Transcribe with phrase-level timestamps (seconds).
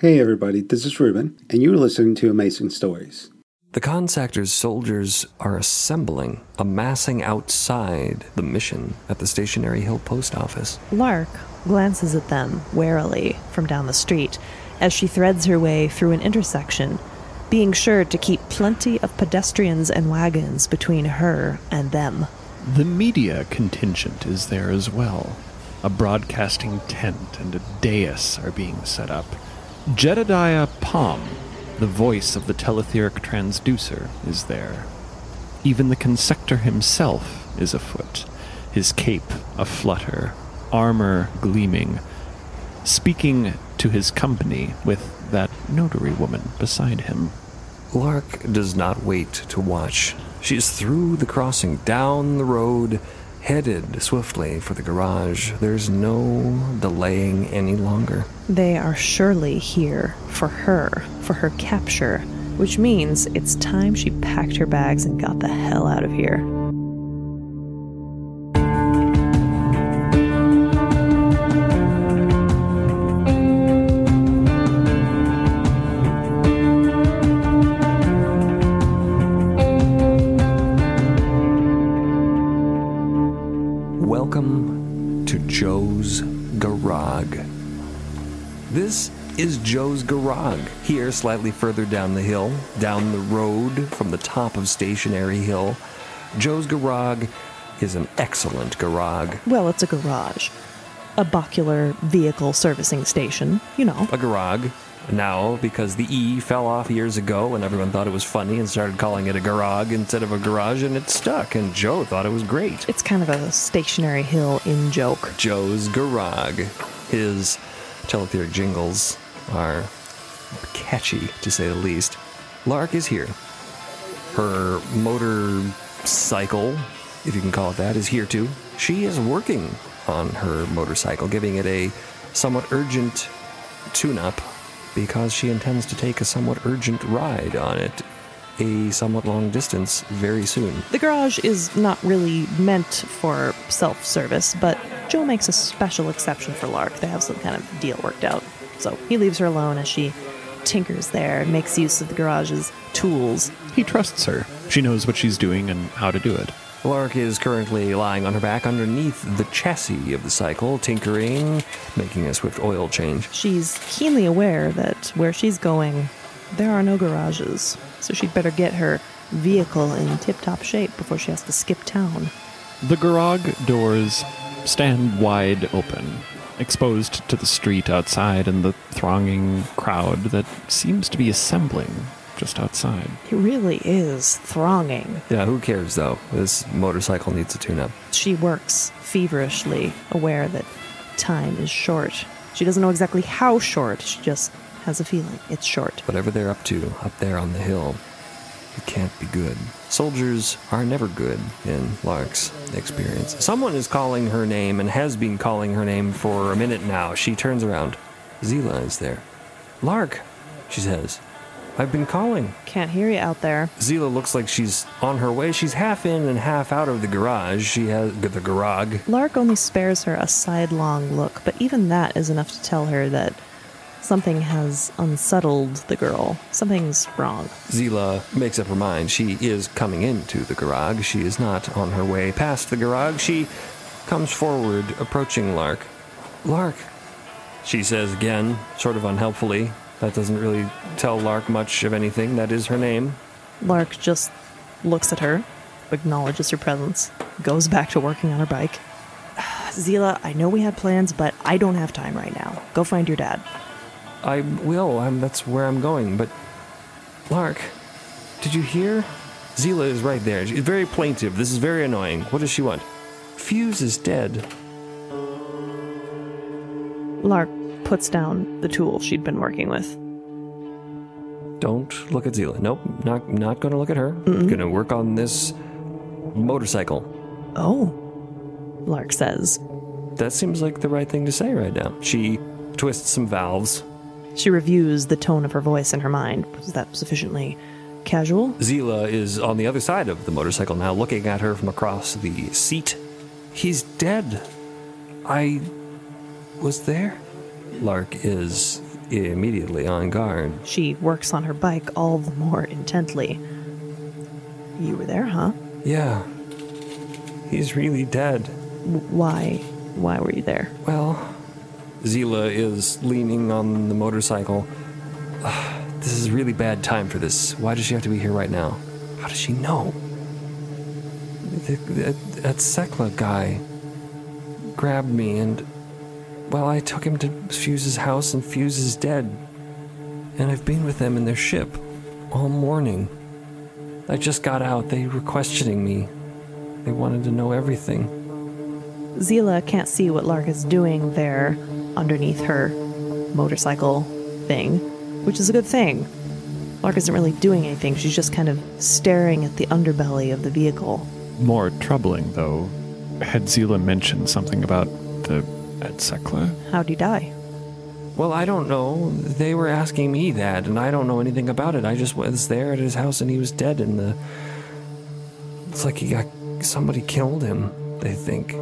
[0.00, 3.30] Hey everybody, this is Ruben, and you're listening to Amazing Stories.
[3.72, 10.78] The Consector's soldiers are assembling, amassing outside the mission at the Stationary Hill Post Office.
[10.92, 11.26] Lark
[11.64, 14.38] glances at them warily from down the street
[14.80, 17.00] as she threads her way through an intersection,
[17.50, 22.28] being sure to keep plenty of pedestrians and wagons between her and them.
[22.76, 25.36] The media contingent is there as well.
[25.82, 29.26] A broadcasting tent and a dais are being set up.
[29.94, 31.22] Jedediah Palm,
[31.78, 34.84] the voice of the teletheric transducer, is there.
[35.64, 38.26] Even the consector himself is afoot,
[38.70, 40.34] his cape aflutter,
[40.70, 42.00] armor gleaming,
[42.84, 47.30] speaking to his company with that notary woman beside him.
[47.94, 50.14] Lark does not wait to watch.
[50.42, 53.00] She is through the crossing, down the road,
[53.42, 55.52] headed swiftly for the garage.
[55.60, 58.24] There's no delaying any longer.
[58.48, 62.18] They are surely here for her, for her capture,
[62.56, 66.57] which means it's time she packed her bags and got the hell out of here.
[89.38, 90.68] Is Joe's Garage.
[90.82, 95.76] Here, slightly further down the hill, down the road from the top of Stationary Hill,
[96.38, 97.28] Joe's Garage
[97.80, 99.36] is an excellent garage.
[99.46, 100.50] Well, it's a garage.
[101.16, 104.08] A Bocular vehicle servicing station, you know.
[104.10, 104.70] A garage.
[105.12, 108.68] Now, because the E fell off years ago and everyone thought it was funny and
[108.68, 112.26] started calling it a garage instead of a garage, and it stuck, and Joe thought
[112.26, 112.88] it was great.
[112.88, 115.32] It's kind of a stationary hill in joke.
[115.38, 116.58] Joe's Garage.
[117.08, 117.56] His
[118.08, 119.16] teletheric jingles
[119.52, 119.84] are
[120.72, 122.16] catchy, to say the least.
[122.66, 123.28] Lark is here.
[124.34, 126.76] Her motorcycle,
[127.24, 128.48] if you can call it that, is here too.
[128.76, 129.70] She is working
[130.06, 131.90] on her motorcycle, giving it a
[132.32, 133.28] somewhat urgent
[133.92, 134.40] tune up
[134.94, 138.02] because she intends to take a somewhat urgent ride on it
[138.60, 140.82] a somewhat long distance very soon.
[140.90, 146.54] The garage is not really meant for self service, but Joe makes a special exception
[146.54, 146.94] for Lark.
[146.96, 148.42] They have some kind of deal worked out.
[148.78, 150.12] So he leaves her alone as she
[150.64, 153.50] tinkers there and makes use of the garage's tools.
[153.74, 154.46] He trusts her.
[154.68, 156.50] She knows what she's doing and how to do it.
[156.84, 161.62] Lark is currently lying on her back underneath the chassis of the cycle, tinkering,
[161.96, 163.30] making a swift oil change.
[163.32, 166.08] She's keenly aware that where she's going,
[166.56, 169.00] there are no garages, so she'd better get her
[169.30, 172.28] vehicle in tip top shape before she has to skip town.
[172.84, 174.24] The garage doors
[174.64, 176.18] stand wide open,
[176.58, 182.58] exposed to the street outside and the thronging crowd that seems to be assembling just
[182.58, 183.10] outside.
[183.30, 185.20] It really is thronging.
[185.28, 186.18] Yeah, who cares though?
[186.32, 187.90] This motorcycle needs a tune up.
[188.12, 190.64] She works feverishly, aware that
[191.16, 192.24] time is short.
[192.54, 194.52] She doesn't know exactly how short, she just
[194.84, 196.00] has a feeling it's short.
[196.06, 197.96] Whatever they're up to, up there on the hill,
[198.76, 199.56] it can't be good.
[199.88, 203.42] Soldiers are never good in Lark's experience.
[203.44, 207.14] Someone is calling her name and has been calling her name for a minute now.
[207.14, 207.96] She turns around.
[208.42, 209.22] Zila is there.
[209.82, 210.20] Lark,
[210.68, 211.20] she says.
[211.78, 212.54] I've been calling.
[212.66, 213.70] Can't hear you out there.
[213.78, 215.52] Zila looks like she's on her way.
[215.52, 217.64] She's half in and half out of the garage.
[217.64, 219.00] She has the garage.
[219.06, 223.08] Lark only spares her a sidelong look, but even that is enough to tell her
[223.10, 223.32] that
[224.08, 226.38] something has unsettled the girl.
[226.50, 227.44] Something's wrong.
[227.68, 229.10] Zila makes up her mind.
[229.10, 231.04] She is coming into the garage.
[231.04, 233.20] She is not on her way past the garage.
[233.20, 233.46] She
[234.06, 235.86] comes forward, approaching Lark.
[236.46, 236.76] Lark,
[237.64, 239.72] she says again, sort of unhelpfully.
[240.00, 242.36] That doesn't really tell Lark much of anything.
[242.36, 243.14] That is her name.
[243.60, 244.32] Lark just
[244.84, 245.44] looks at her,
[245.92, 247.10] acknowledges her presence,
[247.42, 248.78] goes back to working on her bike.
[249.72, 252.62] Zila, I know we had plans, but I don't have time right now.
[252.72, 253.42] Go find your dad.
[254.22, 254.98] I will.
[254.98, 256.16] I'm, that's where I'm going.
[256.16, 256.28] But,
[257.30, 257.60] Lark,
[258.40, 259.04] did you hear?
[259.56, 260.46] Zila is right there.
[260.46, 261.36] She's very plaintive.
[261.36, 262.22] This is very annoying.
[262.24, 262.82] What does she want?
[263.36, 264.46] Fuse is dead.
[267.24, 267.48] Lark
[267.84, 269.96] puts down the tool she'd been working with.
[271.60, 272.60] Don't look at Zila.
[272.60, 274.12] Nope, not not going to look at her.
[274.12, 275.52] Going to work on this
[276.34, 277.02] motorcycle.
[277.56, 277.92] Oh,
[278.86, 279.58] Lark says.
[280.14, 281.92] That seems like the right thing to say right now.
[282.00, 282.38] She
[282.76, 283.82] twists some valves.
[284.34, 286.46] She reviews the tone of her voice in her mind.
[286.56, 287.56] Was that sufficiently
[288.04, 288.50] casual?
[288.54, 292.14] Zila is on the other side of the motorcycle now, looking at her from across
[292.14, 292.96] the seat.
[293.52, 294.40] He's dead.
[295.26, 295.60] I
[296.60, 297.18] was there.
[297.80, 298.80] Lark is
[299.10, 300.52] immediately on guard.
[300.64, 303.38] She works on her bike all the more intently.
[304.80, 305.52] You were there, huh?
[305.84, 306.22] Yeah.
[307.50, 308.44] He's really dead.
[308.84, 309.56] W- why?
[309.96, 310.70] Why were you there?
[310.86, 311.34] Well,
[312.02, 314.66] Zila is leaning on the motorcycle.
[315.42, 317.58] Ah, this is a really bad time for this.
[317.58, 318.78] Why does she have to be here right now?
[319.20, 319.92] How does she know?
[321.66, 323.60] The, that, that Sekla guy
[324.76, 325.66] grabbed me and,
[326.50, 329.24] well, I took him to Fuse's house and Fuse is dead.
[330.38, 331.76] And I've been with them in their ship
[332.30, 333.08] all morning.
[334.08, 334.88] I just got out.
[334.88, 336.08] They were questioning me.
[336.84, 338.06] They wanted to know everything.
[339.18, 341.58] Zila can't see what Lark is doing there
[341.98, 342.68] underneath her
[343.34, 344.02] motorcycle
[344.46, 344.78] thing,
[345.24, 346.06] which is a good thing.
[346.82, 350.50] Lark isn't really doing anything, she's just kind of staring at the underbelly of the
[350.50, 351.06] vehicle.
[351.40, 352.68] More troubling, though,
[353.20, 354.86] had Zila mentioned something about
[355.24, 355.44] the
[355.80, 356.70] Etsekla?
[356.70, 357.32] How'd he die?
[358.16, 359.10] Well, I don't know.
[359.10, 361.84] They were asking me that, and I don't know anything about it.
[361.84, 363.80] I just was there at his house, and he was dead.
[363.80, 364.16] And the
[365.68, 366.26] it's like he got
[366.60, 367.70] somebody killed him.
[368.00, 368.54] They think,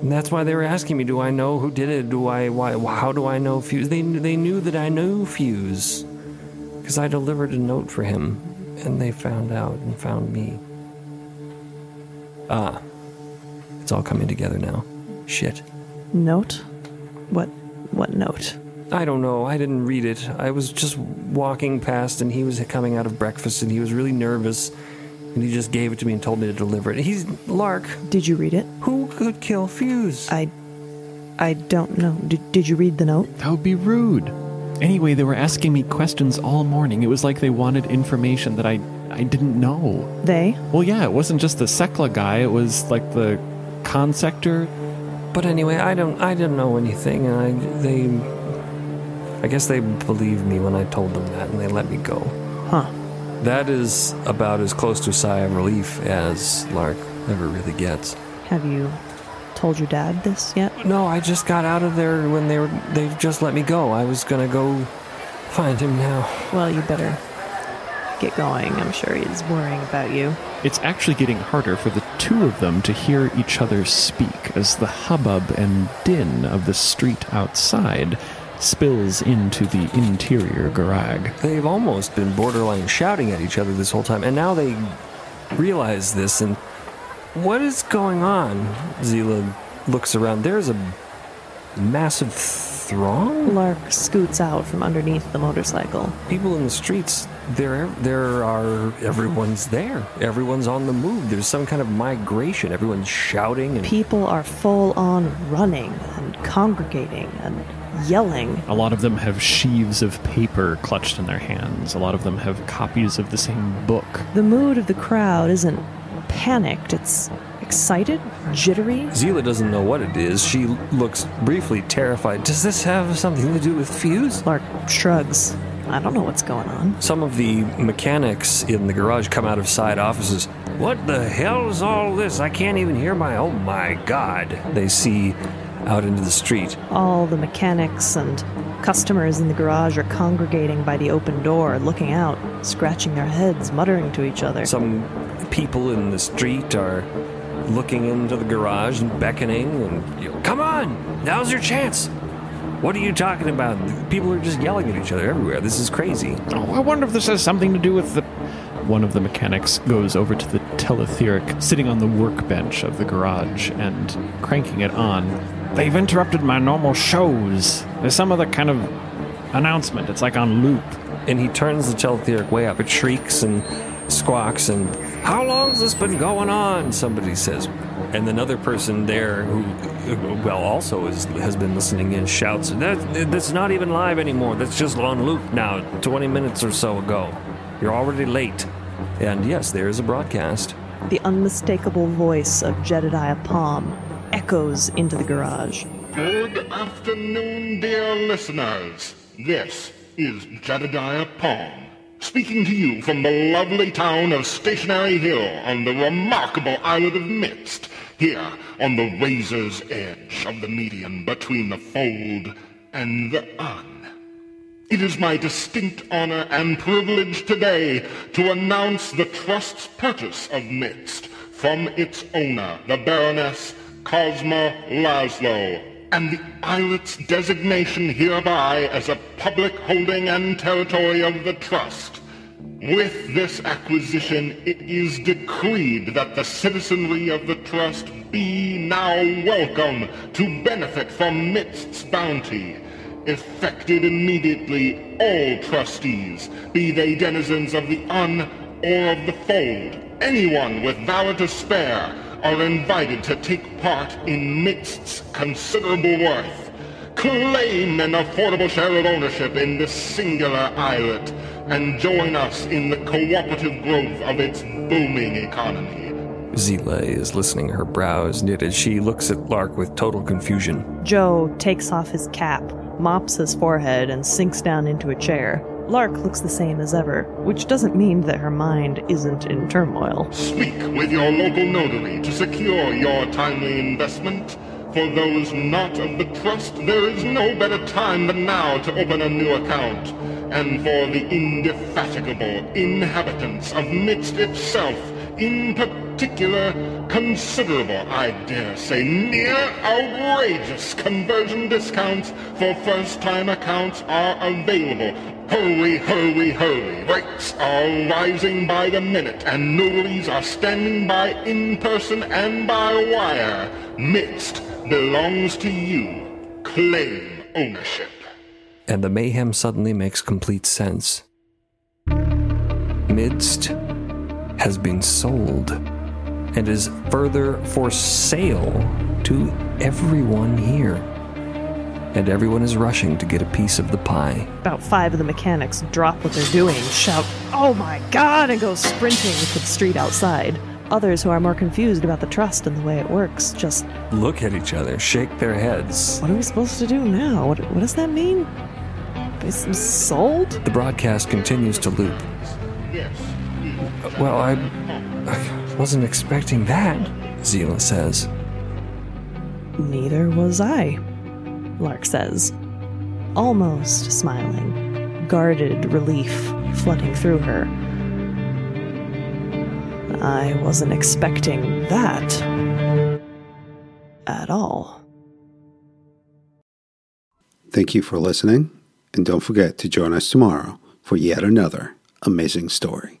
[0.00, 1.04] and that's why they were asking me.
[1.04, 2.08] Do I know who did it?
[2.10, 2.48] Do I?
[2.48, 2.72] Why?
[2.94, 3.88] How do I know Fuse?
[3.88, 6.04] They they knew that I knew Fuse
[6.80, 8.40] because I delivered a note for him,
[8.84, 10.58] and they found out and found me.
[12.50, 12.80] Ah,
[13.82, 14.84] it's all coming together now.
[15.26, 15.62] Shit.
[16.12, 16.62] Note?
[17.30, 17.48] What
[17.90, 18.56] what note?
[18.90, 19.44] I don't know.
[19.44, 20.28] I didn't read it.
[20.30, 23.92] I was just walking past and he was coming out of breakfast and he was
[23.92, 24.70] really nervous
[25.38, 26.98] and he just gave it to me and told me to deliver it.
[26.98, 27.84] He's Lark.
[28.08, 28.66] Did you read it?
[28.80, 30.28] Who could kill Fuse?
[30.30, 30.50] I
[31.38, 32.14] I don't know.
[32.26, 33.38] Did, did you read the note?
[33.38, 34.28] That would be rude.
[34.82, 37.04] Anyway, they were asking me questions all morning.
[37.04, 38.80] It was like they wanted information that I
[39.10, 40.20] I didn't know.
[40.24, 40.56] They?
[40.72, 42.38] Well, yeah, it wasn't just the Sekla guy.
[42.38, 43.38] It was like the
[43.84, 44.66] consector.
[45.32, 48.10] But anyway, I don't I didn't know anything and I they
[49.44, 52.18] I guess they believed me when I told them that and they let me go.
[52.70, 52.90] Huh.
[53.42, 56.96] That is about as close to a sigh of relief as Lark
[57.28, 58.14] ever really gets.
[58.46, 58.90] Have you
[59.54, 60.86] told your dad this yet?
[60.86, 63.92] No, I just got out of there when they were they just let me go.
[63.92, 64.84] I was gonna go
[65.50, 66.28] find him now.
[66.52, 67.16] Well, you better
[68.20, 68.72] get going.
[68.74, 70.34] I'm sure he's worrying about you.
[70.64, 74.76] It's actually getting harder for the two of them to hear each other speak as
[74.76, 78.18] the hubbub and din of the street outside
[78.60, 81.30] spills into the interior garage.
[81.42, 84.76] They've almost been borderline shouting at each other this whole time, and now they
[85.56, 86.40] realize this.
[86.40, 86.56] And
[87.34, 88.66] what is going on?
[89.00, 89.54] Zila
[89.86, 90.42] looks around.
[90.42, 90.92] There's a
[91.76, 92.32] massive
[92.88, 93.54] throng.
[93.54, 96.10] Lark scoots out from underneath the motorcycle.
[96.28, 97.28] People in the streets.
[97.50, 98.92] There, there are.
[99.02, 100.06] Everyone's there.
[100.20, 101.30] Everyone's on the move.
[101.30, 102.72] There's some kind of migration.
[102.72, 107.64] Everyone's shouting and People are full on running and congregating and
[108.06, 108.62] yelling.
[108.68, 111.94] A lot of them have sheaves of paper clutched in their hands.
[111.94, 114.04] A lot of them have copies of the same book.
[114.34, 115.78] The mood of the crowd isn't
[116.28, 117.30] panicked, it's
[117.62, 118.20] excited,
[118.52, 119.00] jittery.
[119.10, 120.46] Zila doesn't know what it is.
[120.46, 122.44] She looks briefly terrified.
[122.44, 124.44] Does this have something to do with Fuse?
[124.46, 125.54] Lark shrugs.
[125.88, 127.00] I don't know what's going on.
[127.00, 130.44] Some of the mechanics in the garage come out of side offices.
[130.76, 132.40] What the hell is all this?
[132.40, 133.38] I can't even hear my.
[133.38, 134.60] Oh my god.
[134.74, 135.34] They see
[135.88, 136.76] out into the street.
[136.90, 138.44] All the mechanics and
[138.84, 143.72] customers in the garage are congregating by the open door, looking out, scratching their heads,
[143.72, 144.66] muttering to each other.
[144.66, 145.02] Some
[145.50, 147.02] people in the street are
[147.68, 152.08] looking into the garage and beckoning and you know, come on, now's your chance.
[152.80, 153.76] What are you talking about?
[154.08, 155.60] People are just yelling at each other everywhere.
[155.60, 156.36] This is crazy.
[156.52, 158.22] Oh, I wonder if this has something to do with the.
[158.88, 163.04] One of the mechanics goes over to the teletheric sitting on the workbench of the
[163.04, 165.57] garage and cranking it on.
[165.74, 167.84] They've interrupted my normal shows.
[168.00, 168.82] There's some other kind of
[169.54, 170.08] announcement.
[170.10, 170.84] It's like on loop.
[171.28, 172.80] And he turns the teletheric way up.
[172.80, 173.62] It shrieks and
[174.10, 174.88] squawks and
[175.24, 176.92] how long's this been going on?
[176.92, 177.66] Somebody says.
[178.14, 183.52] And another person there who, well, also is, has been listening in shouts, that, that's
[183.52, 184.54] not even live anymore.
[184.54, 187.36] That's just on loop now, 20 minutes or so ago.
[187.82, 188.66] You're already late.
[189.20, 190.74] And yes, there is a broadcast.
[191.10, 193.92] The unmistakable voice of Jedediah Palm
[194.32, 195.84] echoes into the garage.
[196.14, 199.14] Good afternoon, dear listeners.
[199.38, 201.86] This is Jedediah Palm,
[202.20, 207.22] speaking to you from the lovely town of Stationary Hill on the remarkable island of
[207.22, 212.54] Midst, here on the razor's edge of the median between the fold
[212.92, 214.06] and the un.
[214.90, 221.26] It is my distinct honor and privilege today to announce the Trust's purchase of Midst
[221.26, 223.74] from its owner, the Baroness
[224.08, 231.52] Cosma Laszlo and the islet's designation hereby as a public holding and territory of the
[231.52, 232.22] Trust.
[232.80, 240.08] With this acquisition, it is decreed that the citizenry of the Trust be now welcome
[240.32, 242.78] to benefit from Midst's bounty.
[243.26, 248.40] Effected immediately, all trustees, be they denizens of the Un
[248.82, 254.62] or of the Fold, anyone with valor to spare, are invited to take part in
[254.62, 256.70] Midst's considerable worth.
[257.16, 261.32] Claim an affordable share of ownership in this singular islet
[261.66, 266.12] and join us in the cooperative growth of its booming economy.
[266.52, 271.00] Zila is listening, her brows knit as She looks at Lark with total confusion.
[271.04, 272.62] Joe takes off his cap,
[272.98, 275.64] mops his forehead, and sinks down into a chair.
[275.88, 280.30] Lark looks the same as ever, which doesn't mean that her mind isn't in turmoil.
[280.32, 284.58] Speak with your local notary to secure your timely investment.
[284.92, 289.22] For those not of the trust, there is no better time than now to open
[289.22, 290.08] a new account.
[290.52, 294.98] And for the indefatigable inhabitants of Midst itself,
[295.38, 296.72] in particular,
[297.08, 305.37] considerable, I dare say, near outrageous conversion discounts for first-time accounts are available.
[305.48, 307.04] Hurry, hurry, hurry.
[307.04, 312.92] Rates are rising by the minute, and notaries are standing by in person and by
[313.10, 313.70] wire.
[313.98, 316.60] Midst belongs to you.
[316.64, 318.10] Claim ownership.
[318.86, 321.22] And the mayhem suddenly makes complete sense.
[323.08, 323.72] Midst
[324.58, 328.72] has been sold and is further for sale
[329.24, 329.50] to
[329.80, 331.02] everyone here.
[332.14, 334.48] And everyone is rushing to get a piece of the pie.
[334.60, 338.74] About five of the mechanics drop what they're doing, shout, Oh my god, and go
[338.74, 340.58] sprinting to the street outside.
[340.90, 344.42] Others who are more confused about the trust and the way it works just, Look
[344.42, 346.18] at each other, shake their heads.
[346.20, 347.48] what are we supposed to do now?
[347.48, 348.46] What, what does that mean?
[349.44, 350.50] Is it sold?
[350.64, 352.18] The broadcast continues to loop.
[352.92, 353.14] Yes.
[354.18, 354.52] Well, I,
[355.30, 356.96] I wasn't expecting that,
[357.42, 358.28] Zila says.
[359.78, 360.98] Neither was I,
[361.80, 362.52] Lark says,
[363.36, 366.32] almost smiling, guarded relief
[366.74, 367.64] flooding through her.
[370.20, 372.42] I wasn't expecting that
[374.26, 375.00] at all.
[377.70, 378.70] Thank you for listening,
[379.14, 383.17] and don't forget to join us tomorrow for yet another amazing story.